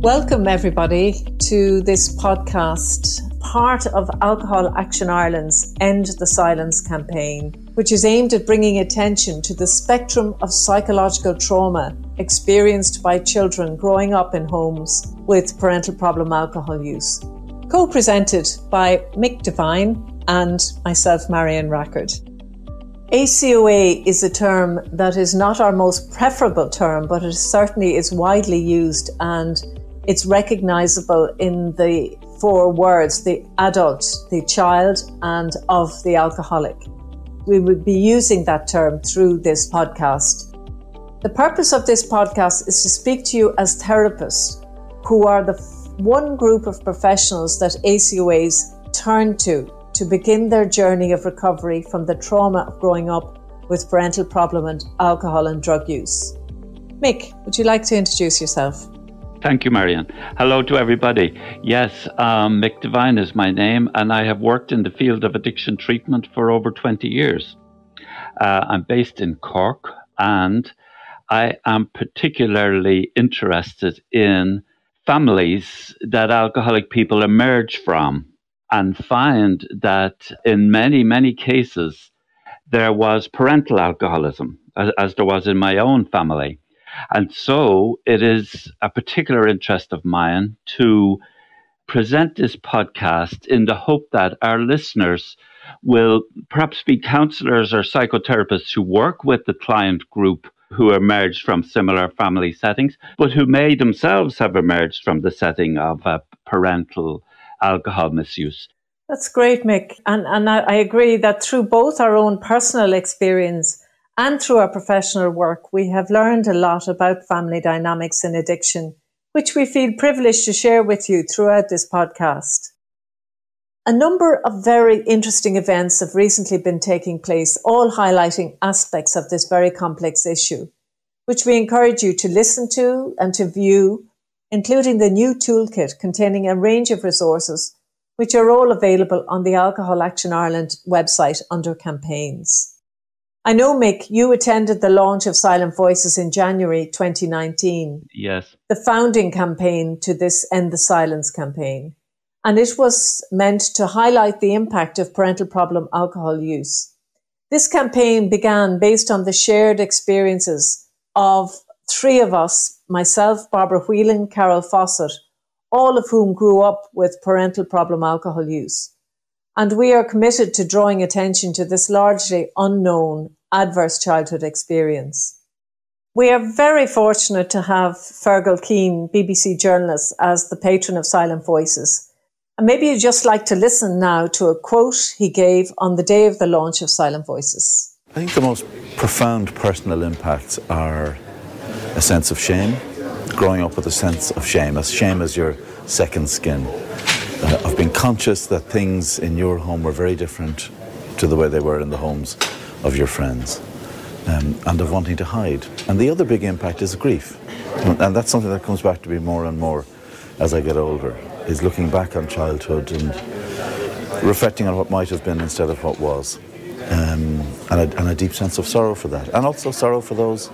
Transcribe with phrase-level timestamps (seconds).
[0.00, 7.92] Welcome, everybody, to this podcast, part of Alcohol Action Ireland's End the Silence campaign, which
[7.92, 14.14] is aimed at bringing attention to the spectrum of psychological trauma experienced by children growing
[14.14, 17.20] up in homes with parental problem alcohol use.
[17.68, 22.12] Co presented by Mick Devine and myself, Marion Rackard.
[23.12, 28.10] ACOA is a term that is not our most preferable term, but it certainly is
[28.10, 29.62] widely used and
[30.06, 36.76] it's recognizable in the four words the adult, the child, and of the alcoholic.
[37.46, 40.50] We will be using that term through this podcast.
[41.22, 44.64] The purpose of this podcast is to speak to you as therapists
[45.06, 45.54] who are the
[45.98, 52.06] one group of professionals that ACOAs turn to to begin their journey of recovery from
[52.06, 56.36] the trauma of growing up with parental problem and alcohol and drug use.
[57.02, 58.88] Mick, would you like to introduce yourself?
[59.42, 60.06] Thank you, Marion.
[60.36, 61.40] Hello to everybody.
[61.62, 65.34] Yes, um, Mick Devine is my name, and I have worked in the field of
[65.34, 67.56] addiction treatment for over 20 years.
[68.38, 69.84] Uh, I'm based in Cork,
[70.18, 70.70] and
[71.30, 74.62] I am particularly interested in
[75.06, 78.26] families that alcoholic people emerge from
[78.70, 82.10] and find that in many, many cases,
[82.70, 86.60] there was parental alcoholism, as, as there was in my own family.
[87.14, 91.18] And so it is a particular interest of mine to
[91.86, 95.36] present this podcast in the hope that our listeners
[95.82, 101.64] will perhaps be counselors or psychotherapists who work with the client group who emerged from
[101.64, 107.24] similar family settings, but who may themselves have emerged from the setting of uh, parental
[107.60, 108.68] alcohol misuse.
[109.08, 109.94] That's great, Mick.
[110.06, 113.84] And, and I, I agree that through both our own personal experience
[114.20, 118.94] and through our professional work, we have learned a lot about family dynamics in addiction,
[119.32, 122.72] which we feel privileged to share with you throughout this podcast.
[123.86, 129.30] A number of very interesting events have recently been taking place, all highlighting aspects of
[129.30, 130.66] this very complex issue,
[131.24, 134.06] which we encourage you to listen to and to view,
[134.50, 137.74] including the new toolkit containing a range of resources,
[138.16, 142.76] which are all available on the Alcohol Action Ireland website under campaigns.
[143.44, 148.06] I know, Mick, you attended the launch of Silent Voices in January 2019.
[148.12, 148.54] Yes.
[148.68, 151.94] The founding campaign to this End the Silence campaign.
[152.44, 156.94] And it was meant to highlight the impact of parental problem alcohol use.
[157.50, 160.86] This campaign began based on the shared experiences
[161.16, 161.50] of
[161.90, 165.12] three of us myself, Barbara Whelan, Carol Fawcett,
[165.72, 168.94] all of whom grew up with parental problem alcohol use.
[169.56, 175.38] And we are committed to drawing attention to this largely unknown adverse childhood experience.
[176.14, 181.44] We are very fortunate to have Fergal Keane, BBC journalist, as the patron of Silent
[181.44, 182.10] Voices.
[182.58, 186.02] And maybe you'd just like to listen now to a quote he gave on the
[186.02, 187.96] day of the launch of Silent Voices.
[188.10, 188.64] I think the most
[188.96, 191.16] profound personal impacts are
[191.94, 192.76] a sense of shame,
[193.28, 195.56] growing up with a sense of shame, as shame as your
[195.86, 196.66] second skin
[197.42, 200.70] uh, of being conscious that things in your home were very different
[201.18, 202.36] to the way they were in the homes
[202.84, 203.60] of your friends,
[204.26, 205.66] um, and of wanting to hide.
[205.88, 207.38] And the other big impact is grief,
[208.00, 209.84] and that's something that comes back to me more and more
[210.38, 211.16] as I get older.
[211.46, 213.08] Is looking back on childhood and
[214.22, 216.38] reflecting on what might have been instead of what was.
[216.90, 217.40] Um,
[217.70, 219.28] and, a, and, a, deep sense of sorrow for that.
[219.28, 220.50] And also sorrow for those,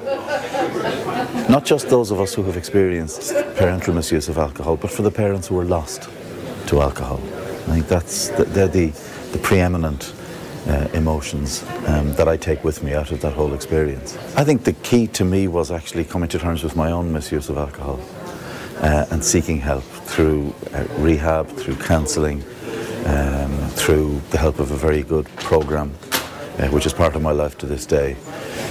[1.48, 5.10] not just those of us who have experienced parental misuse of alcohol, but for the
[5.10, 6.10] parents who were lost
[6.66, 7.20] to alcohol.
[7.68, 8.88] I think that's they're the,
[9.32, 10.14] the preeminent
[10.66, 14.16] uh, emotions um, that I take with me out of that whole experience.
[14.36, 17.48] I think the key to me was actually coming to terms with my own misuse
[17.48, 18.00] of alcohol
[18.80, 22.42] uh, and seeking help through uh, rehab, through counselling,
[23.06, 25.92] um, through the help of a very good program,
[26.58, 28.16] uh, which is part of my life to this day.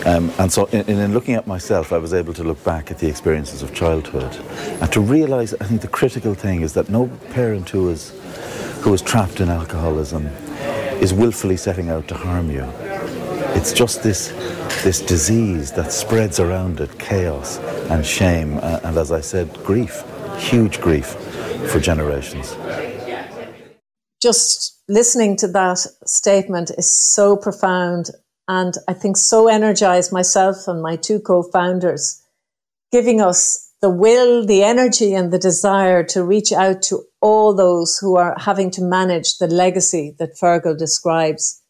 [0.06, 3.00] Um, and so, in, in, looking at myself, I was able to look back at
[3.00, 4.36] the experiences of childhood
[4.82, 5.54] and to realise.
[5.60, 8.12] I think the critical thing is that no parent who is
[8.82, 10.28] who is trapped in alcoholism
[11.02, 12.64] is willfully setting out to harm you.
[13.56, 14.30] It's just this
[14.84, 17.58] this disease that spreads around it chaos
[17.90, 20.04] and shame, uh, and as I said, grief,
[20.38, 21.08] huge grief
[21.72, 22.56] for generations.
[24.22, 28.10] Just listening to that statement is so profound
[28.48, 32.22] and I think so energized myself and my two co-founders,
[32.92, 37.98] giving us the will, the energy and the desire to reach out to all those
[38.00, 41.62] who are having to manage the legacy that Fergal describes.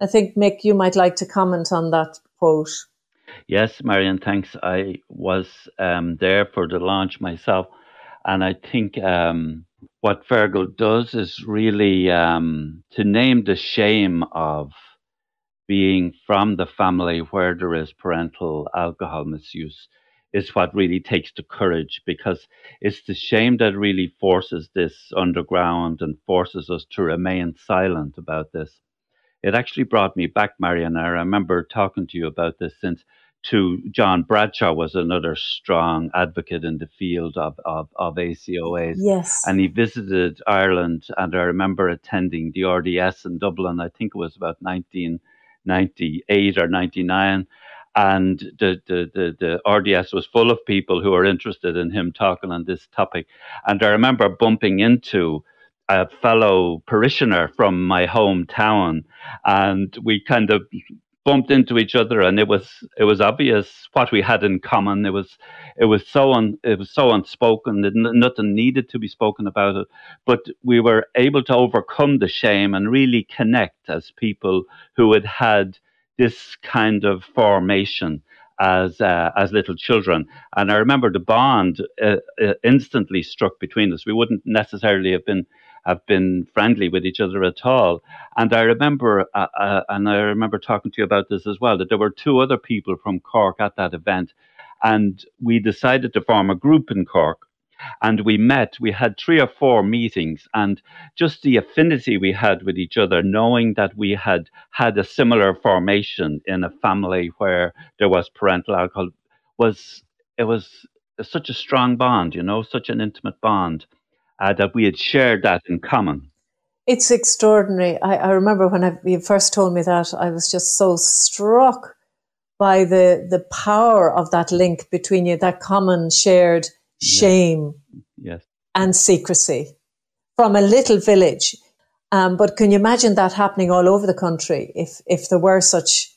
[0.00, 2.70] I think, Mick, you might like to comment on that quote.
[3.48, 4.48] Yes, Marion, thanks.
[4.62, 5.46] I was
[5.78, 7.66] um, there for the launch myself.
[8.24, 9.64] And I think um,
[10.00, 14.72] what Fergal does is really um, to name the shame of
[15.68, 19.88] being from the family where there is parental alcohol misuse
[20.32, 22.46] is what really takes the courage because
[22.82, 28.52] it's the shame that really forces this underground and forces us to remain silent about
[28.52, 28.80] this.
[29.42, 30.96] It actually brought me back, Marion.
[30.98, 33.04] I remember talking to you about this since
[33.50, 38.96] to John Bradshaw was another strong advocate in the field of, of, of ACOAs.
[38.98, 39.46] Yes.
[39.46, 44.18] And he visited Ireland, and I remember attending the RDS in Dublin, I think it
[44.18, 47.46] was about 1998 or 99.
[47.94, 52.12] And the, the, the, the RDS was full of people who were interested in him
[52.12, 53.26] talking on this topic.
[53.66, 55.44] And I remember bumping into
[55.88, 59.04] a fellow parishioner from my hometown,
[59.44, 60.62] and we kind of
[61.26, 65.04] bumped into each other, and it was it was obvious what we had in common.
[65.06, 65.36] It was
[65.76, 69.76] it was so un, it was so unspoken that nothing needed to be spoken about
[69.76, 69.88] it,
[70.24, 74.64] but we were able to overcome the shame and really connect as people
[74.96, 75.78] who had had
[76.16, 78.22] this kind of formation
[78.60, 80.26] as uh, as little children.
[80.56, 84.06] And I remember the bond uh, uh, instantly struck between us.
[84.06, 85.46] We wouldn't necessarily have been
[85.86, 88.02] have been friendly with each other at all.
[88.36, 91.78] And I remember, uh, uh, and I remember talking to you about this as well,
[91.78, 94.32] that there were two other people from Cork at that event,
[94.82, 97.38] and we decided to form a group in Cork.
[98.02, 100.80] And we met, we had three or four meetings, and
[101.14, 105.54] just the affinity we had with each other, knowing that we had had a similar
[105.54, 109.10] formation in a family where there was parental alcohol,
[109.58, 110.02] was
[110.38, 110.86] it was
[111.22, 113.86] such a strong bond, you know, such an intimate bond
[114.38, 116.30] uh, that we had shared that in common.
[116.86, 118.00] It's extraordinary.
[118.00, 121.96] I, I remember when I, you first told me that, I was just so struck
[122.58, 126.66] by the the power of that link between you, that common shared
[127.02, 127.74] shame
[128.16, 128.42] yes.
[128.74, 129.76] and secrecy
[130.36, 131.56] from a little village.
[132.12, 135.60] Um, but can you imagine that happening all over the country if if there were
[135.60, 136.12] such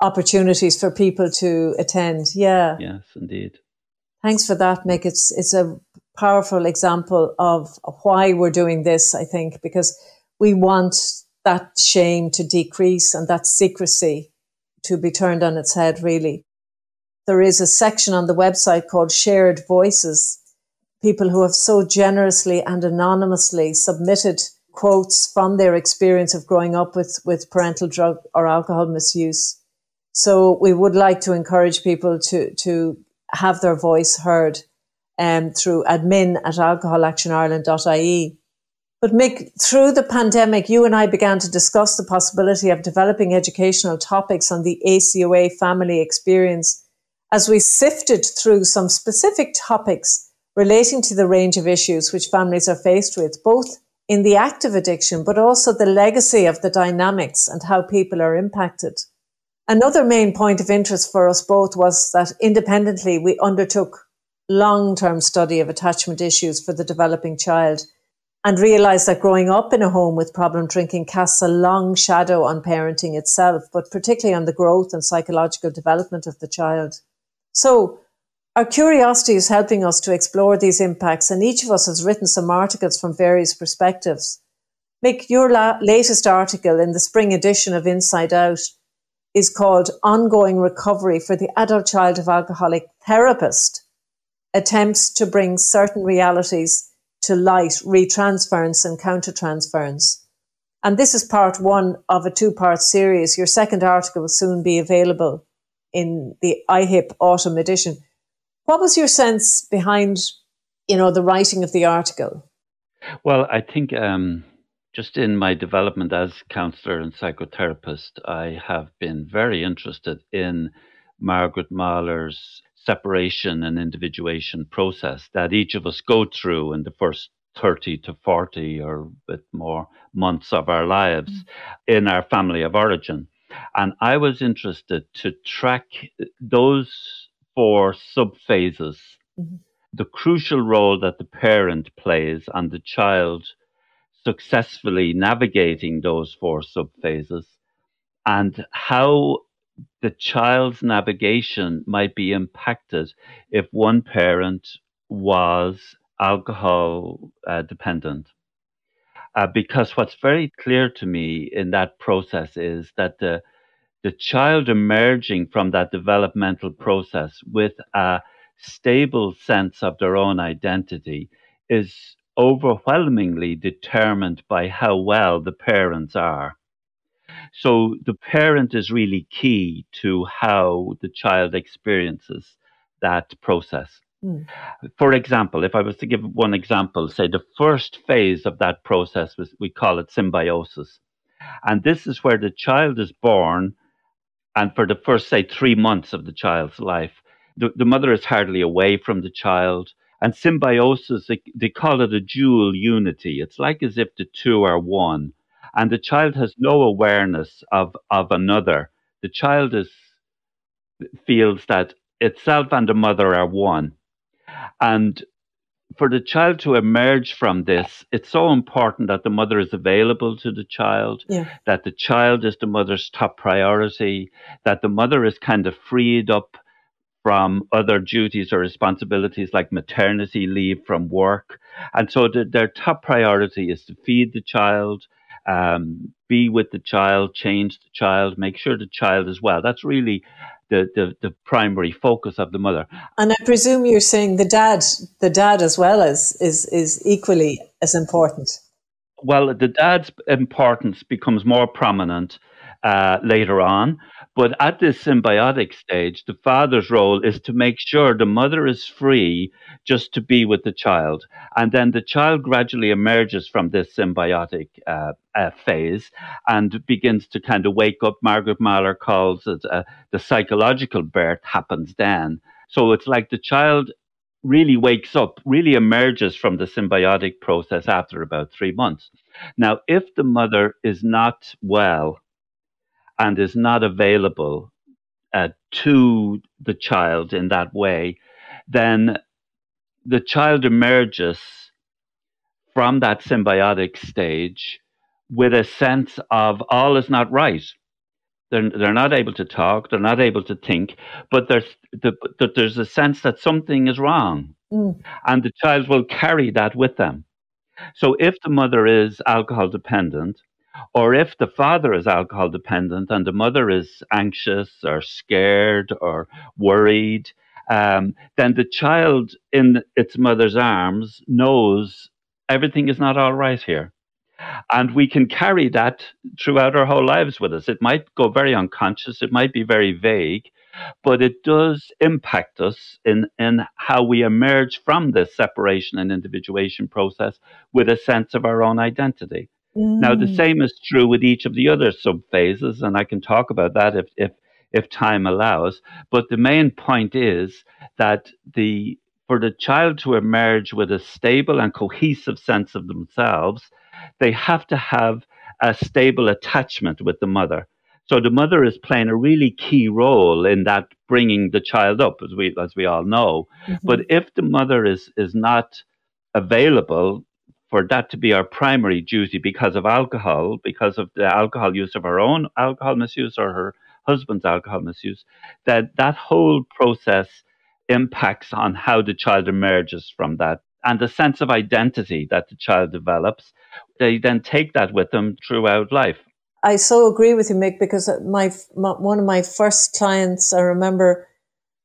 [0.00, 2.26] opportunities for people to attend?
[2.34, 2.76] Yeah.
[2.80, 3.58] Yes, indeed.
[4.22, 5.06] Thanks for that, Mick.
[5.06, 5.78] It's it's a
[6.16, 9.98] powerful example of why we're doing this, I think, because
[10.38, 10.96] we want
[11.44, 14.30] that shame to decrease and that secrecy
[14.84, 16.44] to be turned on its head, really.
[17.26, 20.40] There is a section on the website called Shared Voices.
[21.02, 24.40] People who have so generously and anonymously submitted
[24.72, 29.60] quotes from their experience of growing up with, with parental drug or alcohol misuse.
[30.12, 32.98] So we would like to encourage people to, to
[33.32, 34.60] have their voice heard
[35.18, 38.38] um, through admin at alcoholactionireland.ie.
[39.00, 43.34] But Mick, through the pandemic, you and I began to discuss the possibility of developing
[43.34, 46.82] educational topics on the ACOA family experience
[47.30, 52.68] as we sifted through some specific topics relating to the range of issues which families
[52.68, 53.78] are faced with, both
[54.08, 58.22] in the act of addiction, but also the legacy of the dynamics and how people
[58.22, 58.98] are impacted.
[59.66, 64.03] Another main point of interest for us both was that independently we undertook
[64.48, 67.82] long term study of attachment issues for the developing child
[68.44, 72.44] and realised that growing up in a home with problem drinking casts a long shadow
[72.44, 77.00] on parenting itself, but particularly on the growth and psychological development of the child.
[77.52, 78.00] So,
[78.54, 82.26] our curiosity is helping us to explore these impacts, and each of us has written
[82.26, 84.40] some articles from various perspectives.
[85.04, 88.60] Mick, your la- latest article in the spring edition of Inside Out
[89.32, 93.83] is called Ongoing Recovery for the Adult Child of Alcoholic Therapist
[94.54, 96.90] attempts to bring certain realities
[97.22, 100.22] to light, retransference and countertransference.
[100.82, 103.36] And this is part one of a two part series.
[103.36, 105.46] Your second article will soon be available
[105.92, 107.96] in the IAHIP autumn edition.
[108.64, 110.18] What was your sense behind,
[110.88, 112.48] you know, the writing of the article?
[113.24, 114.44] Well, I think um,
[114.94, 120.70] just in my development as counselor and psychotherapist, I have been very interested in
[121.18, 127.30] Margaret Mahler's separation and individuation process that each of us go through in the first
[127.60, 131.96] 30 to 40 or a bit more months of our lives mm.
[131.96, 133.28] in our family of origin.
[133.74, 135.86] And I was interested to track
[136.40, 136.92] those
[137.54, 138.96] four subphases,
[139.38, 139.56] mm-hmm.
[139.92, 143.46] the crucial role that the parent plays and the child
[144.24, 147.44] successfully navigating those four subphases,
[148.26, 149.38] and how
[150.02, 153.12] the child's navigation might be impacted
[153.50, 154.68] if one parent
[155.08, 158.28] was alcohol uh, dependent.
[159.34, 163.42] Uh, because what's very clear to me in that process is that the,
[164.04, 168.20] the child emerging from that developmental process with a
[168.58, 171.28] stable sense of their own identity
[171.68, 176.56] is overwhelmingly determined by how well the parents are.
[177.60, 182.56] So the parent is really key to how the child experiences
[183.00, 184.00] that process.
[184.24, 184.46] Mm.
[184.98, 188.82] For example, if I was to give one example, say the first phase of that
[188.84, 190.98] process was we call it symbiosis.
[191.64, 193.74] And this is where the child is born
[194.56, 197.22] and for the first say 3 months of the child's life
[197.56, 202.12] the, the mother is hardly away from the child and symbiosis they, they call it
[202.12, 205.32] a dual unity it's like as if the two are one
[205.76, 208.90] and the child has no awareness of of another
[209.22, 209.90] the child is
[211.26, 213.92] feels that itself and the mother are one
[214.80, 215.24] and
[215.96, 220.36] for the child to emerge from this, it's so important that the mother is available
[220.38, 221.48] to the child, yeah.
[221.66, 224.30] that the child is the mother's top priority,
[224.64, 226.56] that the mother is kind of freed up
[227.22, 231.58] from other duties or responsibilities like maternity leave from work.
[231.94, 235.04] And so the, their top priority is to feed the child,
[235.46, 239.60] um, be with the child, change the child, make sure the child is well.
[239.62, 240.22] That's really
[240.70, 242.86] the, the, the primary focus of the mother.
[243.18, 244.84] And I presume you're saying the dad,
[245.20, 248.50] the dad as well as is is equally as important.
[249.22, 252.38] Well, the dad's importance becomes more prominent
[252.82, 253.98] uh, later on.
[254.36, 258.84] But at this symbiotic stage, the father's role is to make sure the mother is
[258.84, 259.52] free
[259.84, 261.26] just to be with the child.
[261.56, 266.10] And then the child gradually emerges from this symbiotic uh, uh, phase
[266.48, 268.18] and begins to kind of wake up.
[268.22, 272.40] Margaret Mahler calls it uh, the psychological birth happens then.
[272.68, 273.92] So it's like the child
[274.42, 279.10] really wakes up, really emerges from the symbiotic process after about three months.
[279.56, 282.18] Now, if the mother is not well,
[283.18, 284.72] and is not available
[285.32, 288.18] uh, to the child in that way,
[288.68, 289.18] then
[290.06, 291.38] the child emerges
[292.72, 294.80] from that symbiotic stage
[295.30, 297.64] with a sense of all is not right.
[298.50, 300.96] They're, they're not able to talk, they're not able to think,
[301.30, 304.54] but there's, the, the, there's a sense that something is wrong.
[304.72, 305.00] Mm.
[305.26, 307.24] And the child will carry that with them.
[307.94, 310.40] So if the mother is alcohol dependent,
[310.94, 316.28] or if the father is alcohol dependent and the mother is anxious or scared or
[316.58, 317.30] worried,
[317.70, 322.10] um, then the child in its mother's arms knows
[322.48, 323.92] everything is not all right here.
[324.72, 326.04] And we can carry that
[326.40, 327.68] throughout our whole lives with us.
[327.68, 330.50] It might go very unconscious, it might be very vague,
[331.04, 336.88] but it does impact us in, in how we emerge from this separation and individuation
[336.88, 337.38] process
[337.72, 339.48] with a sense of our own identity.
[339.76, 340.00] Mm.
[340.00, 340.36] Now, the mm.
[340.36, 343.96] same is true with each of the other subphases, and I can talk about that
[343.96, 344.32] if, if,
[344.72, 345.80] if time allows.
[346.10, 347.64] But the main point is
[347.98, 353.62] that the for the child to emerge with a stable and cohesive sense of themselves,
[354.20, 355.24] they have to have
[355.62, 357.66] a stable attachment with the mother.
[358.06, 362.16] So the mother is playing a really key role in that bringing the child up,
[362.22, 363.48] as we as we all know.
[363.66, 363.86] Mm-hmm.
[363.86, 365.82] But if the mother is is not
[366.34, 367.24] available,
[367.74, 371.96] for that to be our primary duty because of alcohol, because of the alcohol use
[371.96, 373.74] of her own alcohol misuse or her
[374.06, 375.24] husband's alcohol misuse,
[375.66, 377.26] that that whole process
[377.88, 382.54] impacts on how the child emerges from that and the sense of identity that the
[382.54, 383.52] child develops.
[383.98, 386.18] They then take that with them throughout life.
[386.62, 390.60] I so agree with you, Mick, because my, my one of my first clients, I
[390.60, 391.26] remember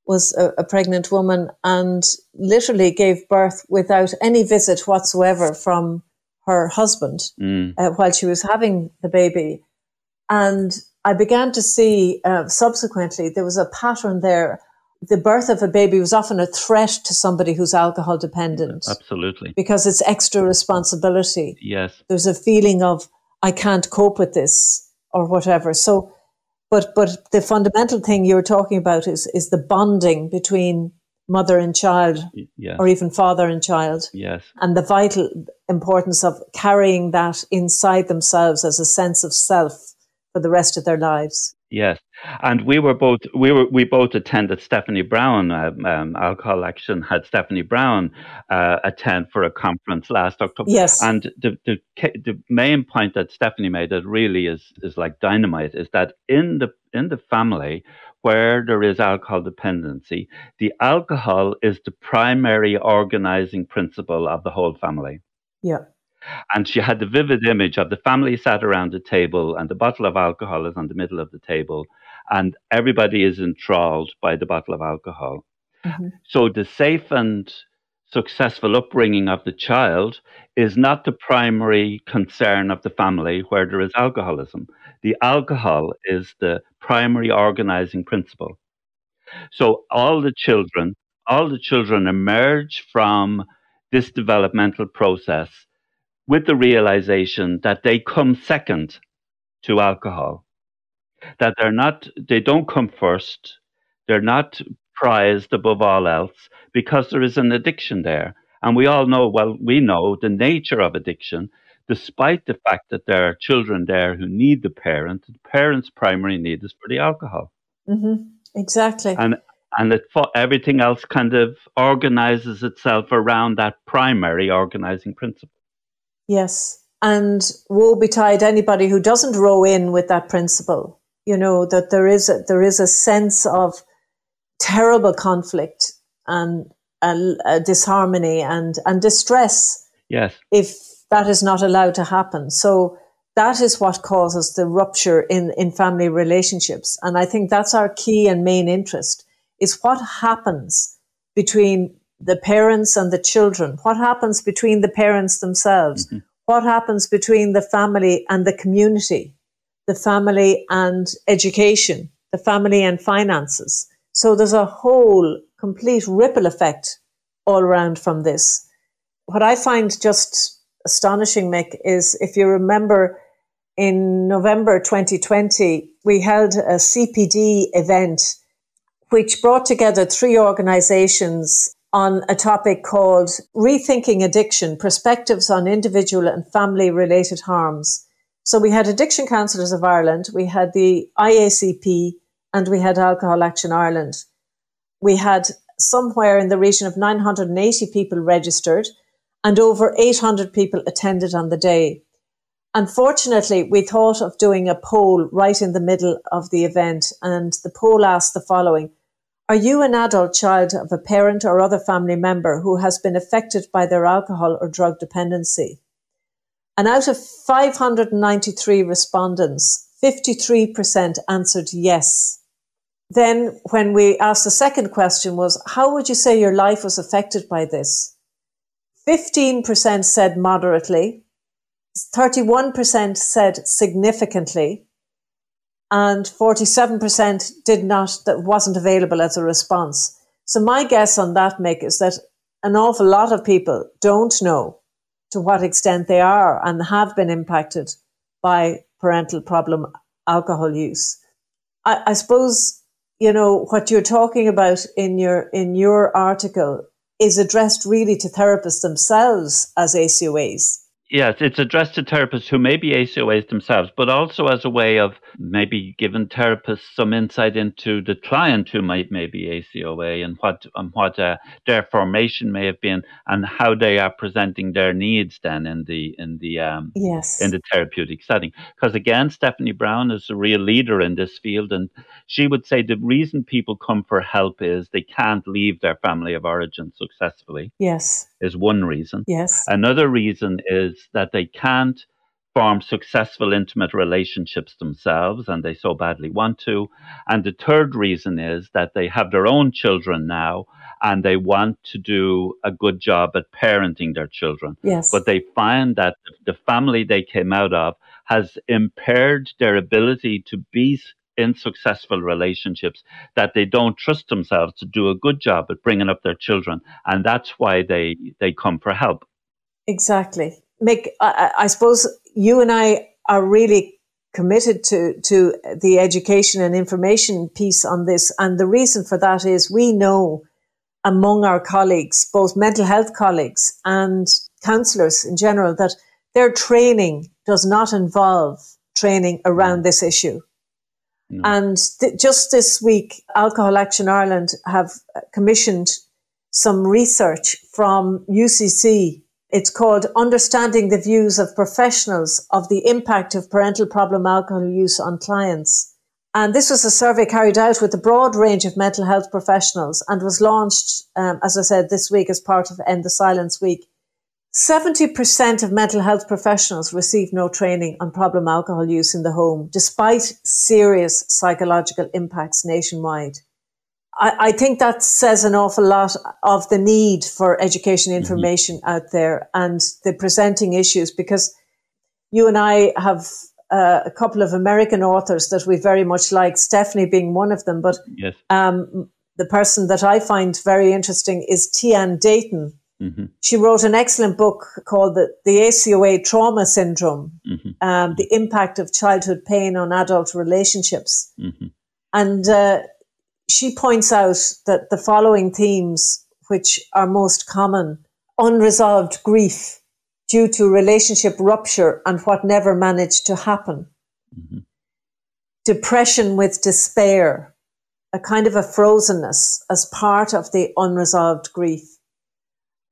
[0.09, 6.01] was a, a, pregnant woman and literally gave birth without any visit whatsoever from
[6.47, 7.75] her husband mm.
[7.77, 9.61] uh, while she was having the baby.
[10.27, 10.71] And
[11.05, 14.59] I began to see uh, subsequently there was a pattern there.
[15.03, 18.87] The birth of a baby was often a threat to somebody who's alcohol dependent.
[18.89, 19.53] Absolutely.
[19.55, 21.55] Because it's extra responsibility.
[21.61, 22.01] Yes.
[22.09, 23.07] There's a feeling of,
[23.43, 25.75] I can't cope with this or whatever.
[25.75, 26.11] So
[26.69, 30.91] but but the fundamental thing you're talking about is is the bonding between
[31.29, 32.19] mother and child,
[32.57, 32.75] yes.
[32.79, 34.09] or even father and child.
[34.13, 34.43] Yes.
[34.59, 35.29] And the vital
[35.69, 39.93] importance of carrying that inside themselves as a sense of self
[40.33, 41.55] for the rest of their lives.
[41.71, 41.99] Yes,
[42.41, 45.51] and we were both we were we both attended Stephanie Brown.
[45.51, 48.11] Uh, um, Alcohol Action had Stephanie Brown
[48.49, 50.71] uh, attend for a conference last October.
[50.71, 55.19] Yes, and the, the the main point that Stephanie made that really is is like
[55.19, 57.83] dynamite is that in the in the family
[58.21, 64.73] where there is alcohol dependency, the alcohol is the primary organizing principle of the whole
[64.73, 65.21] family.
[65.61, 65.85] Yeah.
[66.53, 69.75] And she had the vivid image of the family sat around the table and the
[69.75, 71.85] bottle of alcohol is on the middle of the table
[72.29, 75.45] and everybody is enthralled by the bottle of alcohol.
[75.85, 76.07] Mm-hmm.
[76.27, 77.51] So the safe and
[78.11, 80.19] successful upbringing of the child
[80.55, 84.67] is not the primary concern of the family where there is alcoholism.
[85.03, 88.57] The alcohol is the primary organizing principle.
[89.51, 90.95] So all the children,
[91.27, 93.45] all the children emerge from
[93.91, 95.49] this developmental process
[96.29, 98.99] with the realization that they come second
[99.63, 100.45] to alcohol.
[101.39, 103.57] That they're not, they don't come first.
[104.07, 104.61] They're not
[104.93, 106.37] prized above all else
[106.71, 108.35] because there is an addiction there.
[108.61, 111.49] And we all know, well, we know the nature of addiction,
[111.87, 115.25] despite the fact that there are children there who need the parent.
[115.25, 117.51] The parent's primary need is for the alcohol.
[117.89, 118.23] Mm-hmm.
[118.55, 119.15] Exactly.
[119.17, 119.35] And
[119.77, 120.03] and it,
[120.35, 125.58] everything else kind of organizes itself around that primary organizing principle.
[126.29, 126.81] Yes.
[127.01, 131.01] And woe betide anybody who doesn't row in with that principle.
[131.25, 133.73] You know, that there is a, there is a sense of
[134.59, 135.93] terrible conflict
[136.27, 136.71] and
[137.01, 139.85] a, disharmony and, and distress.
[140.07, 140.35] Yes.
[140.51, 140.77] If
[141.09, 142.51] that is not allowed to happen.
[142.51, 142.97] So
[143.35, 146.99] that is what causes the rupture in, in family relationships.
[147.01, 149.25] And I think that's our key and main interest
[149.59, 150.97] is what happens
[151.35, 153.77] between the parents and the children.
[153.83, 156.07] What happens between the parents themselves?
[156.07, 156.19] Mm-hmm.
[156.45, 159.35] What happens between the family and the community?
[159.87, 163.87] The family and education, the family and finances.
[164.11, 166.99] So there's a whole complete ripple effect
[167.45, 168.67] all around from this.
[169.25, 173.19] What I find just astonishing, Mick, is if you remember
[173.77, 178.21] in November 2020, we held a CPD event
[179.09, 186.49] which brought together three organizations on a topic called Rethinking Addiction Perspectives on Individual and
[186.51, 188.05] Family Related Harms.
[188.43, 192.13] So we had Addiction Counsellors of Ireland, we had the IACP,
[192.53, 194.15] and we had Alcohol Action Ireland.
[195.01, 195.47] We had
[195.79, 198.87] somewhere in the region of 980 people registered,
[199.43, 202.03] and over 800 people attended on the day.
[202.75, 207.53] Unfortunately, we thought of doing a poll right in the middle of the event, and
[207.63, 208.91] the poll asked the following
[209.49, 213.15] are you an adult child of a parent or other family member who has been
[213.15, 215.81] affected by their alcohol or drug dependency?
[216.77, 222.41] And out of 593 respondents, 53% answered yes.
[223.09, 226.99] Then, when we asked the second question, was how would you say your life was
[226.99, 228.15] affected by this?
[229.07, 231.23] 15% said moderately,
[232.15, 234.85] 31% said significantly,
[235.91, 240.17] and 47% did not, that wasn't available as a response.
[240.45, 242.13] So my guess on that, Mick, is that
[242.63, 244.79] an awful lot of people don't know
[245.31, 247.89] to what extent they are and have been impacted
[248.41, 249.87] by parental problem
[250.27, 251.19] alcohol use.
[251.85, 252.81] I, I suppose,
[253.19, 256.85] you know, what you're talking about in your, in your article
[257.19, 262.77] is addressed really to therapists themselves as ACOAs Yes, it's addressed to therapists who may
[262.77, 268.01] be ACOAs themselves, but also as a way of maybe given therapists some insight into
[268.01, 271.37] the client who might may be ACOA and what and what uh,
[271.67, 276.15] their formation may have been and how they are presenting their needs then in the
[276.17, 278.51] in the um, yes in the therapeutic setting.
[278.75, 281.89] Because again, Stephanie Brown is a real leader in this field, and
[282.27, 286.33] she would say the reason people come for help is they can't leave their family
[286.33, 287.71] of origin successfully.
[287.79, 289.23] Yes, is one reason.
[289.27, 289.65] Yes.
[289.67, 292.05] Another reason is that they can't
[292.55, 296.89] form successful intimate relationships themselves and they so badly want to.
[297.27, 300.65] And the third reason is that they have their own children now
[301.01, 304.77] and they want to do a good job at parenting their children.
[304.83, 305.11] Yes.
[305.11, 310.57] But they find that the family they came out of has impaired their ability to
[310.71, 310.99] be
[311.37, 313.01] in successful relationships
[313.35, 316.81] that they don't trust themselves to do a good job at bringing up their children.
[317.05, 319.25] And that's why they, they come for help.
[319.87, 320.57] Exactly.
[320.81, 323.99] Mick, I, I suppose you and I are really
[324.33, 328.31] committed to, to the education and information piece on this.
[328.39, 330.43] And the reason for that is we know
[331.03, 334.27] among our colleagues, both mental health colleagues and
[334.63, 335.95] counsellors in general, that
[336.33, 338.59] their training does not involve
[338.95, 340.41] training around this issue.
[341.29, 341.41] No.
[341.45, 344.91] And th- just this week, Alcohol Action Ireland have
[345.33, 345.89] commissioned
[346.51, 353.49] some research from UCC it's called Understanding the Views of Professionals of the Impact of
[353.49, 355.95] Parental Problem Alcohol Use on Clients.
[356.35, 360.05] And this was a survey carried out with a broad range of mental health professionals
[360.07, 363.59] and was launched, um, as I said, this week as part of End the Silence
[363.59, 363.87] Week.
[364.53, 369.69] 70% of mental health professionals receive no training on problem alcohol use in the home,
[369.71, 373.37] despite serious psychological impacts nationwide.
[374.19, 378.21] I, I, think that says an awful lot of the need for education mm-hmm.
[378.21, 378.89] information mm-hmm.
[378.89, 381.55] out there and the presenting issues because
[382.31, 383.27] you and I have
[383.71, 387.65] uh, a couple of American authors that we very much like, Stephanie being one of
[387.65, 387.81] them.
[387.81, 388.35] But yes.
[388.49, 392.73] um, the person that I find very interesting is Tian Dayton.
[393.01, 393.25] Mm-hmm.
[393.41, 397.87] She wrote an excellent book called The, the ACOA Trauma Syndrome, mm-hmm.
[397.87, 401.31] um, The Impact of Childhood Pain on Adult Relationships.
[401.39, 401.67] Mm-hmm.
[402.11, 402.81] And uh,
[403.49, 407.99] she points out that the following themes, which are most common
[408.37, 409.81] unresolved grief
[410.29, 413.87] due to relationship rupture and what never managed to happen,
[414.37, 414.59] mm-hmm.
[415.65, 417.53] depression with despair,
[418.13, 421.83] a kind of a frozenness as part of the unresolved grief.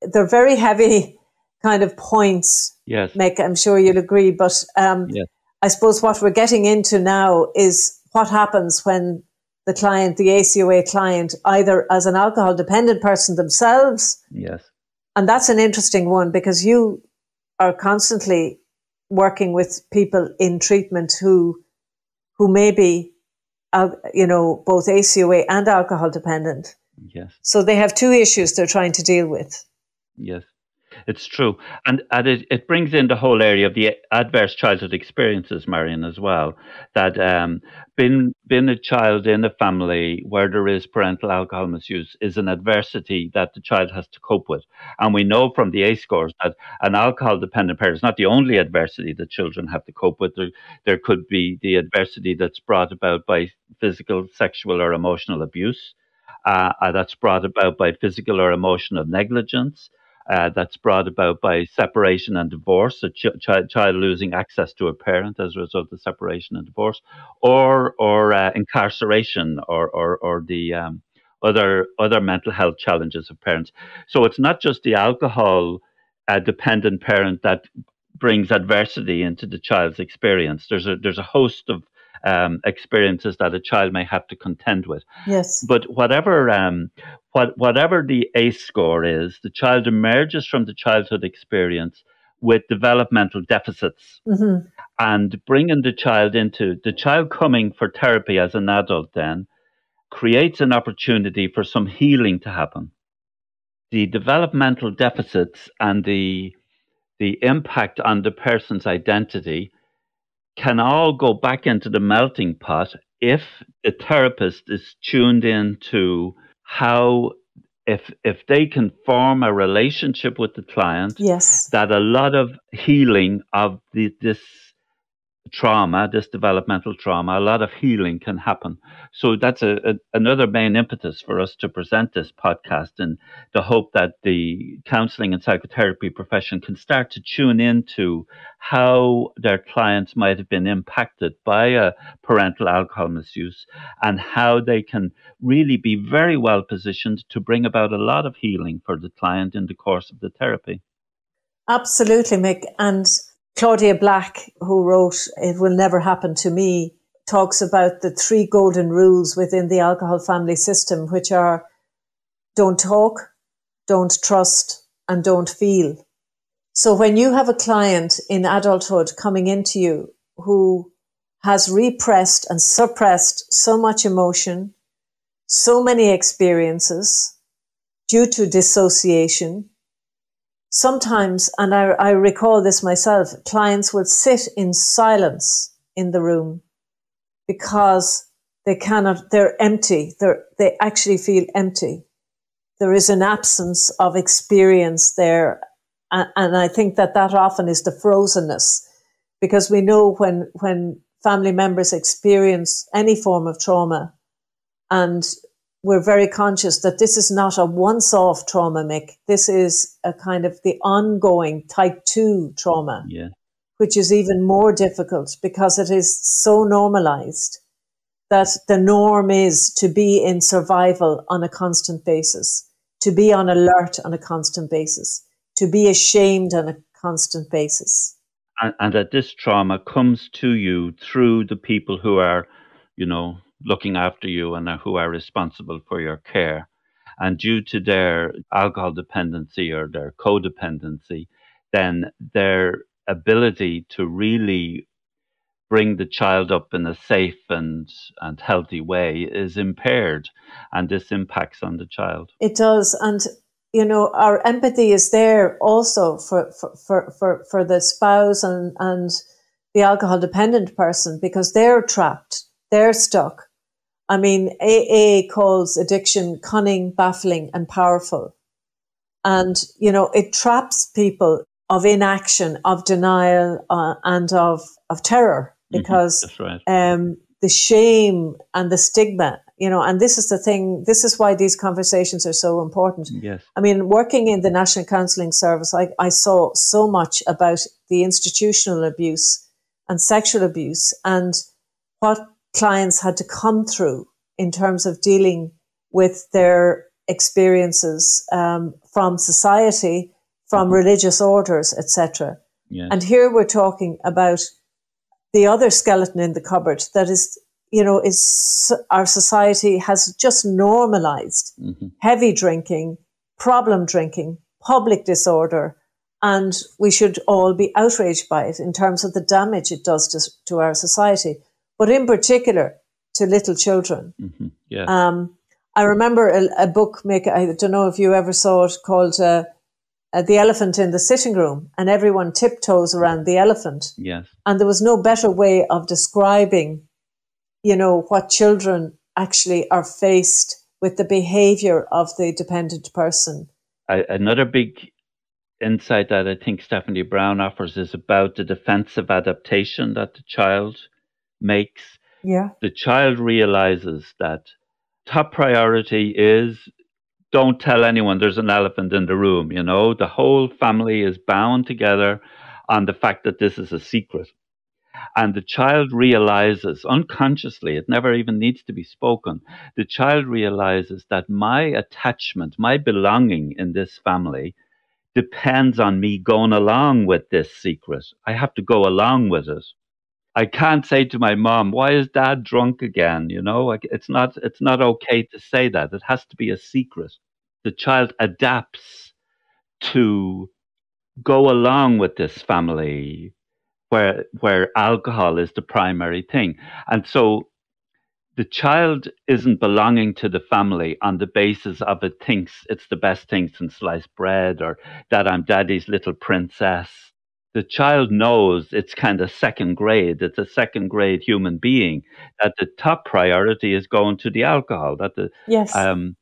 [0.01, 1.17] They're very heavy
[1.63, 2.75] kind of points.
[2.85, 3.13] Yes.
[3.13, 4.31] Mick, I'm sure you'll agree.
[4.31, 5.27] But um, yes.
[5.61, 9.23] I suppose what we're getting into now is what happens when
[9.67, 14.23] the client, the ACOA client, either as an alcohol dependent person themselves.
[14.31, 14.63] Yes.
[15.15, 17.03] And that's an interesting one because you
[17.59, 18.59] are constantly
[19.09, 21.61] working with people in treatment who,
[22.37, 23.11] who may be,
[23.73, 26.75] uh, you know, both ACOA and alcohol dependent.
[27.13, 27.33] Yes.
[27.41, 29.65] So they have two issues they're trying to deal with.
[30.15, 30.43] Yes.
[31.07, 31.57] It's true.
[31.85, 36.03] And, and it, it brings in the whole area of the adverse childhood experiences, Marion,
[36.03, 36.57] as well.
[36.95, 37.61] That um,
[37.95, 42.49] being, being a child in a family where there is parental alcohol misuse is an
[42.49, 44.63] adversity that the child has to cope with.
[44.99, 48.25] And we know from the ACE scores that an alcohol dependent parent is not the
[48.25, 50.35] only adversity that children have to cope with.
[50.35, 50.49] There,
[50.85, 55.93] there could be the adversity that's brought about by physical, sexual, or emotional abuse.
[56.45, 59.89] Uh, uh, that's brought about by physical or emotional negligence
[60.29, 64.87] uh, that's brought about by separation and divorce, a ch- ch- child losing access to
[64.87, 67.01] a parent as a result of separation and divorce,
[67.41, 71.01] or or uh, incarceration, or or, or the um,
[71.43, 73.71] other other mental health challenges of parents.
[74.07, 75.79] So it's not just the alcohol
[76.27, 77.65] uh, dependent parent that
[78.15, 80.67] brings adversity into the child's experience.
[80.69, 81.83] There's a there's a host of
[82.25, 85.03] um, experiences that a child may have to contend with.
[85.25, 85.63] Yes.
[85.67, 86.89] But whatever um,
[87.31, 92.03] what whatever the ACE score is, the child emerges from the childhood experience
[92.41, 94.21] with developmental deficits.
[94.27, 94.67] Mm-hmm.
[94.99, 99.47] And bringing the child into the child coming for therapy as an adult then
[100.09, 102.91] creates an opportunity for some healing to happen.
[103.91, 106.55] The developmental deficits and the
[107.19, 109.71] the impact on the person's identity
[110.57, 112.89] can all go back into the melting pot
[113.21, 113.41] if
[113.83, 117.31] the therapist is tuned into how
[117.85, 121.69] if if they can form a relationship with the client yes.
[121.71, 124.39] that a lot of healing of the, this
[125.51, 128.77] trauma, this developmental trauma, a lot of healing can happen.
[129.13, 133.17] So that's a, a, another main impetus for us to present this podcast and
[133.53, 138.25] the hope that the counseling and psychotherapy profession can start to tune into
[138.59, 143.65] how their clients might have been impacted by a parental alcohol misuse
[144.01, 148.35] and how they can really be very well positioned to bring about a lot of
[148.35, 150.81] healing for the client in the course of the therapy.
[151.69, 152.63] Absolutely, Mick.
[152.79, 153.05] And
[153.57, 156.93] Claudia Black, who wrote It Will Never Happen to Me,
[157.27, 161.65] talks about the three golden rules within the alcohol family system, which are
[162.55, 163.31] don't talk,
[163.87, 166.05] don't trust, and don't feel.
[166.73, 170.91] So when you have a client in adulthood coming into you who
[171.43, 174.75] has repressed and suppressed so much emotion,
[175.47, 177.35] so many experiences
[178.07, 179.71] due to dissociation,
[180.69, 186.61] sometimes, and I, I recall this myself, clients will sit in silence in the room
[187.47, 188.25] because
[188.65, 190.13] they cannot, they're empty.
[190.19, 192.03] They're, they actually feel empty.
[192.79, 195.61] There is an absence of experience there.
[196.11, 198.85] And, and I think that that often is the frozenness
[199.39, 204.13] because we know when, when family members experience any form of trauma
[204.91, 205.23] and
[205.87, 209.11] we're very conscious that this is not a once off trauma, Mick.
[209.25, 213.29] This is a kind of the ongoing type two trauma, yeah.
[213.77, 217.59] which is even more difficult because it is so normalized
[218.29, 222.69] that the norm is to be in survival on a constant basis,
[222.99, 228.13] to be on alert on a constant basis, to be ashamed on a constant basis.
[228.61, 232.45] And, and that this trauma comes to you through the people who are,
[232.97, 236.69] you know, looking after you and who are responsible for your care.
[237.19, 241.27] And due to their alcohol dependency or their codependency,
[241.73, 244.87] then their ability to really
[245.69, 247.89] bring the child up in a safe and,
[248.21, 250.29] and healthy way is impaired.
[250.71, 252.31] And this impacts on the child.
[252.39, 252.97] It does.
[253.01, 253.19] And,
[253.73, 256.51] you know, our empathy is there also for,
[256.87, 259.09] for, for, for, the spouse and, and
[259.73, 263.46] the alcohol dependent person because they're trapped, they're stuck.
[264.09, 268.35] I mean, AA calls addiction cunning, baffling, and powerful.
[269.25, 275.57] And, you know, it traps people of inaction, of denial, uh, and of, of terror
[275.73, 275.81] Mm-hmm.
[275.81, 276.61] because right.
[276.67, 281.19] um, the shame and the stigma, you know, and this is the thing, this is
[281.19, 283.09] why these conversations are so important.
[283.21, 283.43] Yes.
[283.57, 288.03] I mean, working in the National Counselling Service, I, I saw so much about the
[288.03, 289.45] institutional abuse
[289.89, 291.33] and sexual abuse and
[291.99, 292.19] what
[292.57, 295.51] clients had to come through in terms of dealing
[295.91, 300.11] with their experiences um, from society,
[300.49, 302.37] from religious orders, etc.
[302.69, 302.89] Yes.
[302.91, 304.41] And here we're talking about
[305.33, 307.39] the other skeleton in the cupboard that is,
[307.71, 311.91] you know, is our society has just normalized Mhm.
[311.99, 312.97] heavy drinking,
[313.37, 315.75] problem drinking, public disorder,
[316.21, 320.07] and we should all be outraged by it in terms of the damage it does
[320.07, 321.35] to, to our society,
[321.77, 322.75] but in particular
[323.15, 324.13] to little children.
[324.21, 324.51] Mhm.
[324.69, 324.89] Yes.
[324.89, 325.35] Um,
[325.75, 329.19] I remember a, a book, Mick, I don't know if you ever saw it, called
[329.19, 329.43] uh,
[330.13, 333.93] uh, The Elephant in the Sitting Room, and everyone tiptoes around the elephant.
[333.97, 334.25] yes.
[334.45, 336.87] And there was no better way of describing,
[337.63, 343.47] you know, what children actually are faced with the behavior of the dependent person.
[343.89, 344.91] I, another big
[345.59, 350.77] insight that I think Stephanie Brown offers is about the defensive adaptation that the child
[351.41, 351.81] makes.
[352.23, 352.49] Yeah.
[352.61, 354.45] The child realizes that
[355.05, 356.69] top priority is
[357.31, 359.51] don't tell anyone there's an elephant in the room.
[359.51, 362.21] You know, the whole family is bound together
[362.69, 364.29] on the fact that this is a secret.
[365.15, 369.41] And the child realizes unconsciously, it never even needs to be spoken.
[369.75, 374.55] The child realizes that my attachment, my belonging in this family
[375.13, 378.05] depends on me going along with this secret.
[378.25, 379.65] I have to go along with it.
[380.37, 384.09] I can't say to my mom, "Why is Dad drunk again?" You know, like it's
[384.09, 385.93] not it's not okay to say that.
[385.93, 387.13] It has to be a secret.
[387.65, 389.13] The child adapts
[389.93, 390.49] to
[391.23, 393.33] go along with this family
[393.89, 397.49] where where alcohol is the primary thing, and so
[398.37, 402.97] the child isn't belonging to the family on the basis of it thinks it's the
[402.97, 404.77] best thing since sliced bread or
[405.11, 407.06] that I'm daddy's little princess.
[407.57, 410.21] The child knows it's kind of second grade.
[410.21, 412.03] It's a second grade human being.
[412.39, 414.95] That the top priority is going to the alcohol.
[414.97, 415.75] That the Yes.
[415.75, 416.15] um,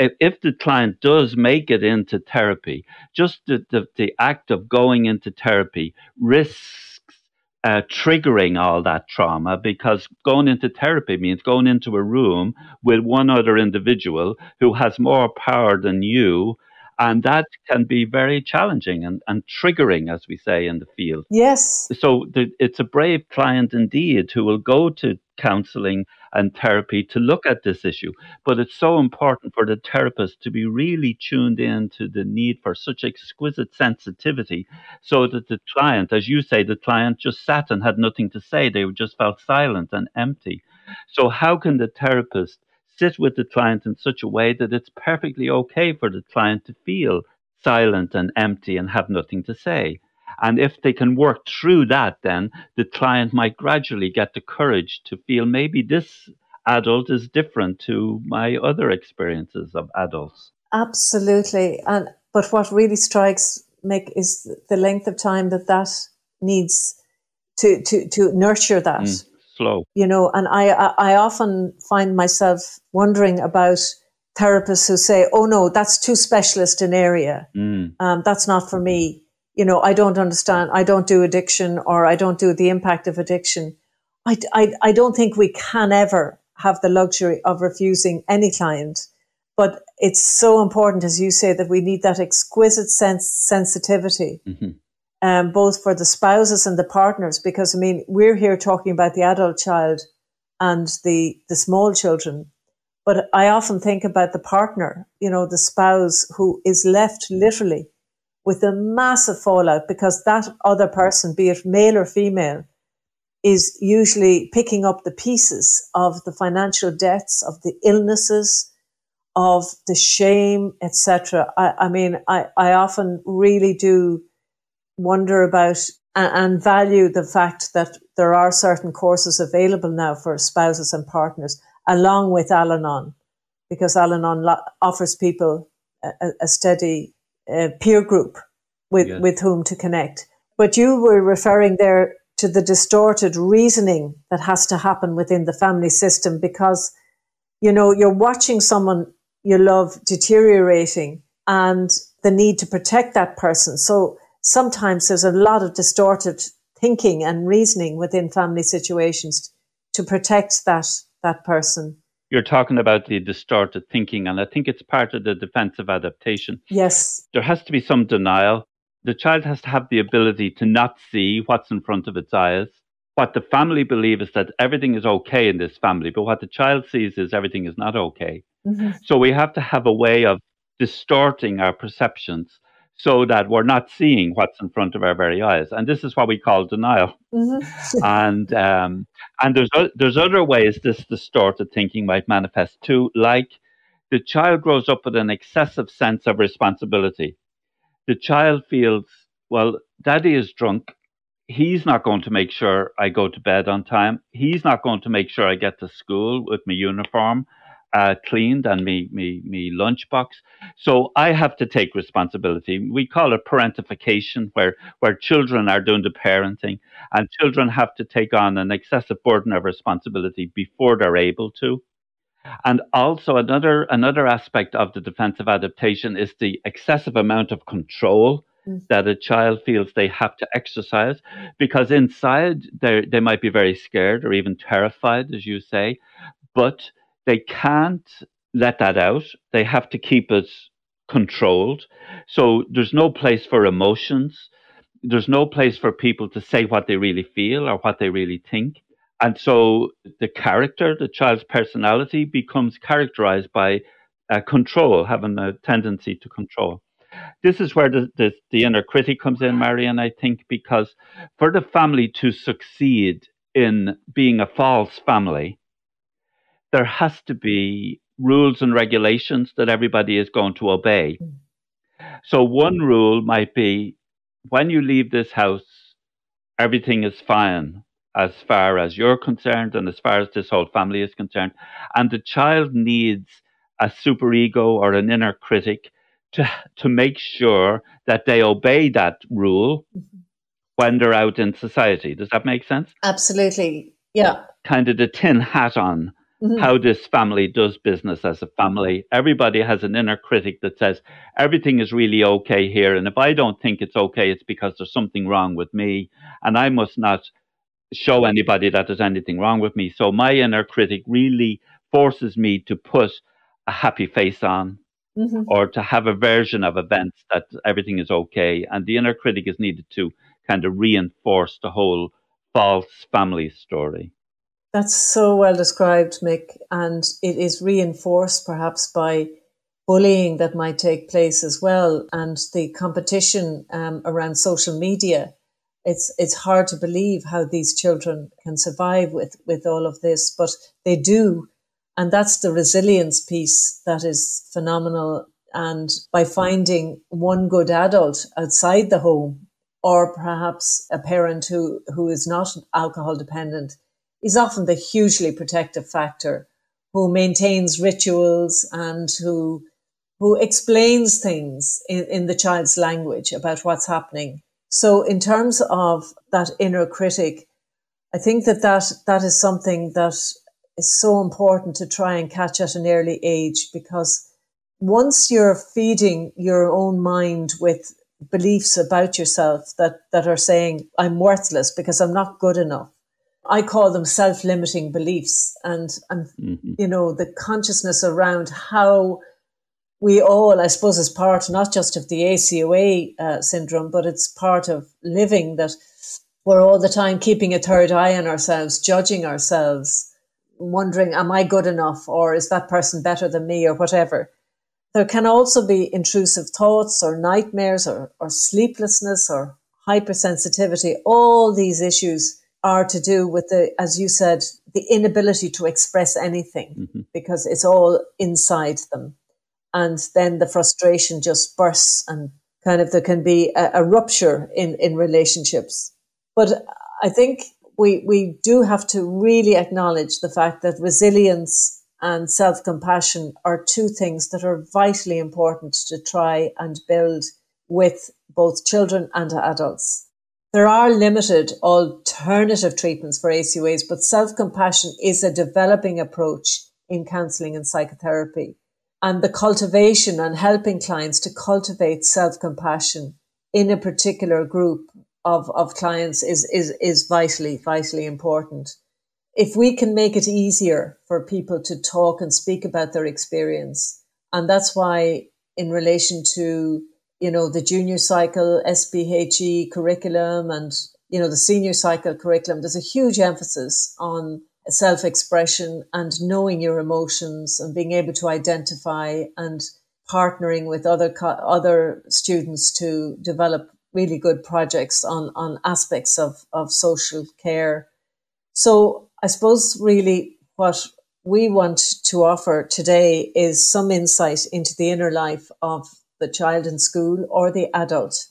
[0.00, 5.06] if, the client does make it into therapy, just the, the, the act of going
[5.06, 7.14] into therapy risks
[7.62, 12.98] uh, triggering all that trauma because going into therapy means going into a room with
[12.98, 16.56] one other individual who has more power than you.
[16.98, 21.26] And that can be very challenging and, and triggering, as we say in the field.
[21.30, 21.88] yes.
[21.98, 27.18] So the, it's a brave client indeed who will go to counseling and therapy to
[27.18, 28.12] look at this issue.
[28.44, 32.58] But it's so important for the therapist to be really tuned in to the need
[32.62, 34.66] for such exquisite sensitivity
[35.02, 38.40] so that the client, as you say, the client just sat and had nothing to
[38.40, 38.68] say.
[38.68, 40.62] They just felt silent and empty.
[41.08, 42.58] So, how can the therapist
[43.02, 46.64] sit with the client in such a way that it's perfectly okay for the client
[46.66, 47.22] to feel
[47.64, 49.98] silent and empty and have nothing to say?
[50.40, 55.00] And if they can work through that, then the client might gradually get the courage
[55.06, 56.28] to feel maybe this
[56.66, 60.52] adult is different to my other experiences of adults.
[60.72, 61.80] Absolutely.
[61.86, 65.88] And but what really strikes Mick is the length of time that that
[66.40, 66.94] needs
[67.58, 69.02] to to to nurture that.
[69.02, 69.24] Mm,
[69.56, 69.84] slow.
[69.94, 72.60] You know, and I, I often find myself
[72.92, 73.78] wondering about
[74.38, 77.48] therapists who say, "Oh no, that's too specialist an area.
[77.56, 79.22] Mm, Um, that's not for me."
[79.54, 80.70] You know, I don't understand.
[80.72, 83.76] I don't do addiction, or I don't do the impact of addiction.
[84.24, 89.00] I, I, I don't think we can ever have the luxury of refusing any client.
[89.56, 94.76] But it's so important, as you say, that we need that exquisite sense sensitivity, mhm.
[95.22, 99.14] Um, both for the spouses and the partners, because I mean, we're here talking about
[99.14, 100.00] the adult child
[100.60, 102.50] and the the small children,
[103.06, 107.88] but I often think about the partner, you know, the spouse who is left literally
[108.44, 112.64] with a massive fallout because that other person, be it male or female,
[113.44, 118.70] is usually picking up the pieces of the financial debts, of the illnesses,
[119.34, 121.52] of the shame, etc.
[121.56, 124.22] I, I mean, I, I often really do
[124.96, 125.78] wonder about
[126.14, 131.06] and, and value the fact that there are certain courses available now for spouses and
[131.06, 133.14] partners, along with Al Anon,
[133.70, 135.68] because Al Anon lo- offers people
[136.04, 137.14] a, a steady
[137.52, 138.38] uh, peer group
[138.90, 139.20] with, yes.
[139.22, 140.28] with whom to connect.
[140.58, 145.52] But you were referring there to the distorted reasoning that has to happen within the
[145.52, 146.92] family system because,
[147.60, 149.06] you know, you're watching someone
[149.44, 151.90] you love deteriorating and
[152.22, 153.76] the need to protect that person.
[153.76, 156.42] So sometimes there's a lot of distorted
[156.78, 159.52] thinking and reasoning within family situations
[159.94, 160.86] to protect that
[161.22, 161.96] that person.
[162.30, 166.60] You're talking about the distorted thinking, and I think it's part of the defensive adaptation.
[166.70, 167.22] Yes.
[167.32, 168.66] There has to be some denial.
[169.04, 172.32] The child has to have the ability to not see what's in front of its
[172.32, 172.68] eyes.
[173.16, 176.46] What the family believe is that everything is okay in this family, but what the
[176.46, 178.42] child sees is everything is not okay.
[178.66, 178.92] Mm-hmm.
[179.04, 180.40] So we have to have a way of
[180.78, 182.58] distorting our perceptions
[183.02, 185.66] so that we're not seeing what's in front of our very eyes.
[185.72, 187.14] And this is what we call denial.
[187.34, 187.98] Mm-hmm.
[188.04, 189.06] and um,
[189.40, 193.48] and there's there's other ways this distorted thinking might manifest too, like
[194.12, 197.36] the child grows up with an excessive sense of responsibility.
[198.06, 199.06] The child feels,
[199.50, 200.92] well, daddy is drunk.
[201.48, 204.20] He's not going to make sure I go to bed on time.
[204.30, 207.46] He's not going to make sure I get to school with my uniform
[207.92, 210.28] uh, cleaned and me me me lunchbox.
[210.76, 212.90] So I have to take responsibility.
[212.90, 216.78] We call it parentification, where where children are doing the parenting,
[217.12, 221.82] and children have to take on an excessive burden of responsibility before they're able to.
[222.64, 228.44] And also another another aspect of the defensive adaptation is the excessive amount of control
[228.66, 228.80] mm.
[228.88, 231.20] that a child feels they have to exercise
[231.58, 235.98] because inside they they might be very scared or even terrified, as you say,
[236.54, 236.90] but
[237.26, 238.08] they can't
[238.54, 239.24] let that out.
[239.52, 240.48] They have to keep it
[241.10, 241.84] controlled.
[242.28, 244.48] So there's no place for emotions.
[245.02, 248.42] There's no place for people to say what they really feel or what they really
[248.50, 248.76] think.
[249.20, 253.80] And so the character, the child's personality becomes characterized by
[254.32, 256.82] uh, control, having a tendency to control.
[257.42, 260.94] This is where the, the, the inner critic comes in, Marion, I think, because
[261.38, 265.58] for the family to succeed in being a false family,
[266.72, 271.18] there has to be rules and regulations that everybody is going to obey.
[272.24, 273.96] So, one rule might be
[274.48, 275.94] when you leave this house,
[276.58, 277.84] everything is fine
[278.16, 281.52] as far as you're concerned and as far as this whole family is concerned.
[281.94, 283.28] And the child needs
[283.80, 285.90] a superego or an inner critic
[286.32, 290.18] to, to make sure that they obey that rule mm-hmm.
[290.76, 292.14] when they're out in society.
[292.14, 292.90] Does that make sense?
[293.02, 293.94] Absolutely.
[294.14, 294.44] Yeah.
[294.64, 296.58] Kind of the tin hat on mm-hmm.
[296.58, 299.04] how this family does business as a family.
[299.12, 301.00] Everybody has an inner critic that says
[301.38, 302.96] everything is really okay here.
[302.96, 306.10] And if I don't think it's okay, it's because there's something wrong with me.
[306.42, 307.22] And I must not
[307.92, 309.92] show anybody that there's anything wrong with me.
[309.94, 311.60] So my inner critic really
[311.92, 313.12] forces me to put
[313.66, 314.78] a happy face on.
[315.14, 315.42] Mm-hmm.
[315.46, 318.64] Or to have a version of events that everything is okay.
[318.70, 320.10] And the inner critic is needed to
[320.48, 322.14] kind of reinforce the whole
[322.54, 324.12] false family story.
[324.72, 329.28] That's so well described, Mick, and it is reinforced perhaps by
[329.86, 335.34] bullying that might take place as well, and the competition um, around social media.
[335.84, 340.30] It's it's hard to believe how these children can survive with with all of this,
[340.30, 340.50] but
[340.86, 341.48] they do,
[341.98, 345.26] and that's the resilience piece that is phenomenal.
[345.52, 349.48] And by finding one good adult outside the home,
[349.82, 353.76] or perhaps a parent who who is not alcohol dependent
[354.22, 356.46] is often the hugely protective factor
[356.92, 359.64] who maintains rituals and who
[360.22, 364.40] who explains things in, in the child's language about what's happening.
[364.68, 367.48] So in terms of that inner critic,
[368.14, 372.60] I think that that, that is something that is so important to try and catch
[372.60, 374.24] at an early age because
[374.78, 377.92] once you're feeding your own mind with
[378.30, 382.91] beliefs about yourself that, that are saying, I'm worthless because I'm not good enough,
[383.48, 386.74] I call them self-limiting beliefs and and mm-hmm.
[386.78, 389.20] you know the consciousness around how
[390.02, 394.26] we all, I suppose, is part not just of the ACOA uh, syndrome, but it's
[394.26, 395.70] part of living that
[396.44, 400.12] we're all the time keeping a third eye on ourselves, judging ourselves,
[400.58, 404.28] wondering, am I good enough or is that person better than me or whatever.
[404.92, 411.80] There can also be intrusive thoughts or nightmares or, or sleeplessness or hypersensitivity, all these
[411.80, 414.44] issues are to do with the, as you said,
[414.74, 417.00] the inability to express anything mm-hmm.
[417.12, 419.16] because it's all inside them.
[419.74, 422.30] And then the frustration just bursts and
[422.64, 425.92] kind of there can be a, a rupture in, in relationships.
[426.36, 426.64] But
[427.02, 427.42] I think
[427.78, 433.64] we, we do have to really acknowledge the fact that resilience and self compassion are
[433.64, 437.24] two things that are vitally important to try and build
[437.68, 440.08] with both children and adults.
[440.52, 447.06] There are limited alternative treatments for ACOAs, but self compassion is a developing approach in
[447.06, 448.58] counseling and psychotherapy.
[449.00, 453.14] And the cultivation and helping clients to cultivate self compassion
[453.54, 454.90] in a particular group
[455.24, 458.76] of, of clients is, is, is vitally, vitally important.
[459.34, 464.04] If we can make it easier for people to talk and speak about their experience,
[464.34, 466.82] and that's why in relation to,
[467.22, 470.72] you know, the junior cycle SPHE curriculum and,
[471.08, 476.60] you know, the senior cycle curriculum, there's a huge emphasis on self expression and knowing
[476.60, 479.60] your emotions and being able to identify and
[480.10, 486.72] partnering with other other students to develop really good projects on on aspects of of
[486.72, 487.86] social care.
[488.52, 490.88] So I suppose really what
[491.22, 495.86] we want to offer today is some insight into the inner life of
[496.22, 498.28] the child in school or the adult.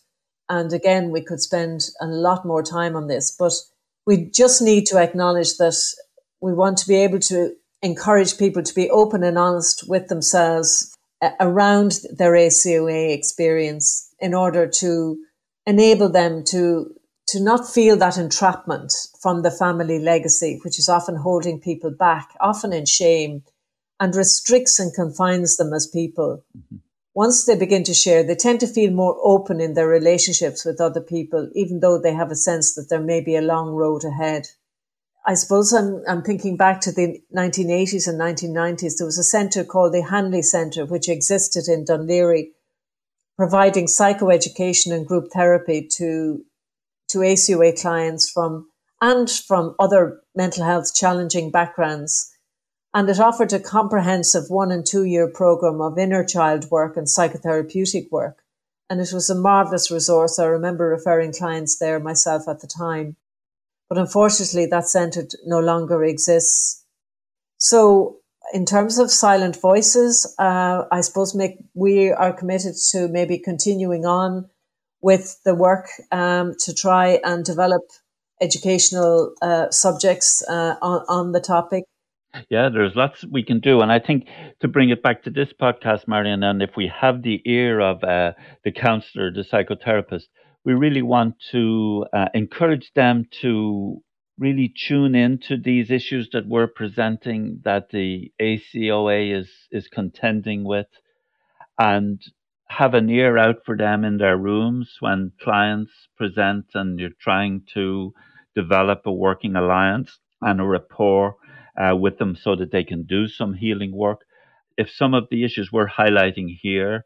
[0.50, 3.54] And again, we could spend a lot more time on this, but
[4.08, 5.76] we just need to acknowledge that
[6.42, 10.96] we want to be able to encourage people to be open and honest with themselves
[11.40, 15.18] around their ACOA experience in order to
[15.68, 16.96] enable them to
[17.28, 22.36] to not feel that entrapment from the family legacy, which is often holding people back,
[22.42, 23.44] often in shame,
[24.02, 26.44] and restricts and confines them as people.
[26.58, 26.78] Mm-hmm.
[27.14, 30.80] Once they begin to share, they tend to feel more open in their relationships with
[30.80, 34.04] other people, even though they have a sense that there may be a long road
[34.06, 34.48] ahead.
[35.26, 38.98] I suppose I'm, I'm thinking back to the 1980s and 1990s.
[38.98, 42.48] There was a centre called the Hanly Centre, which existed in Laoghaire,
[43.38, 46.44] providing psychoeducation and group therapy to,
[47.10, 48.70] to ACOA clients from,
[49.02, 52.32] and from other mental health challenging backgrounds.
[52.94, 57.08] And it offered a comprehensive one and two year program of inner child work and
[57.08, 58.44] psychotherapeutic work.
[58.90, 60.38] And it was a marvelous resource.
[60.38, 63.16] I remember referring clients there myself at the time.
[63.88, 66.86] But unfortunately, that centre no longer exists.
[67.58, 68.18] So,
[68.54, 74.06] in terms of silent voices, uh, I suppose Mick, we are committed to maybe continuing
[74.06, 74.50] on
[75.02, 77.82] with the work um, to try and develop
[78.42, 81.86] educational uh, subjects uh, on, on the topic.
[82.50, 83.82] Yeah, there's lots we can do.
[83.82, 84.28] And I think
[84.62, 88.04] to bring it back to this podcast, Marion, and if we have the ear of
[88.04, 90.28] uh, the counselor, the psychotherapist,
[90.64, 94.02] we really want to uh, encourage them to
[94.38, 100.88] really tune into these issues that we're presenting that the ACOA is is contending with
[101.80, 102.22] and
[102.70, 107.62] have an ear out for them in their rooms when clients present and you're trying
[107.74, 108.14] to
[108.56, 111.36] develop a working alliance and a rapport
[111.78, 114.22] uh, with them so that they can do some healing work.
[114.78, 117.06] If some of the issues we're highlighting here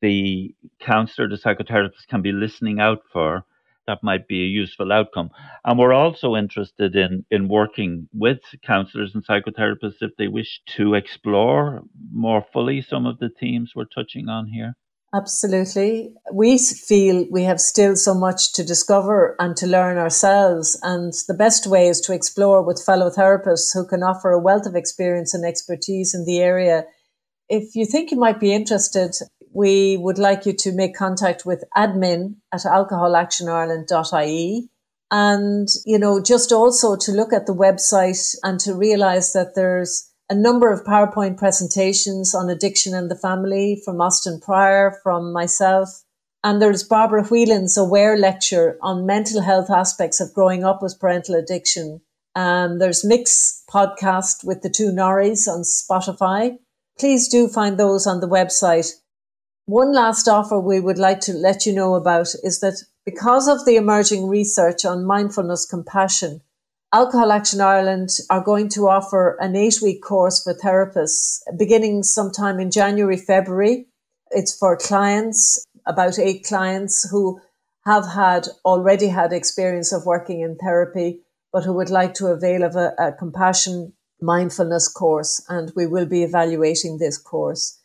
[0.00, 3.44] the counselor, the psychotherapist can be listening out for,
[3.86, 5.30] that might be a useful outcome.
[5.64, 10.94] And we're also interested in, in working with counselors and psychotherapists if they wish to
[10.94, 11.82] explore
[12.12, 14.74] more fully some of the themes we're touching on here.
[15.14, 16.12] Absolutely.
[16.32, 20.78] We feel we have still so much to discover and to learn ourselves.
[20.82, 24.66] And the best way is to explore with fellow therapists who can offer a wealth
[24.66, 26.84] of experience and expertise in the area.
[27.48, 29.14] If you think you might be interested,
[29.52, 34.68] we would like you to make contact with admin at alcoholactionireland.ie
[35.10, 40.10] and, you know, just also to look at the website and to realize that there's
[40.28, 46.02] a number of PowerPoint presentations on addiction and the family from Austin Pryor, from myself.
[46.42, 51.36] And there's Barbara Whelan's Aware lecture on mental health aspects of growing up with parental
[51.36, 52.00] addiction.
[52.34, 56.58] And there's Mick's podcast with the two Norries on Spotify.
[56.98, 58.92] Please do find those on the website.
[59.66, 63.64] One last offer we would like to let you know about is that because of
[63.64, 66.40] the emerging research on mindfulness compassion,
[66.96, 72.58] Alcohol Action Ireland are going to offer an eight week course for therapists beginning sometime
[72.58, 73.84] in January, February.
[74.30, 77.38] It's for clients, about eight clients who
[77.84, 81.20] have had already had experience of working in therapy,
[81.52, 83.92] but who would like to avail of a, a compassion
[84.22, 85.44] mindfulness course.
[85.50, 87.78] And we will be evaluating this course.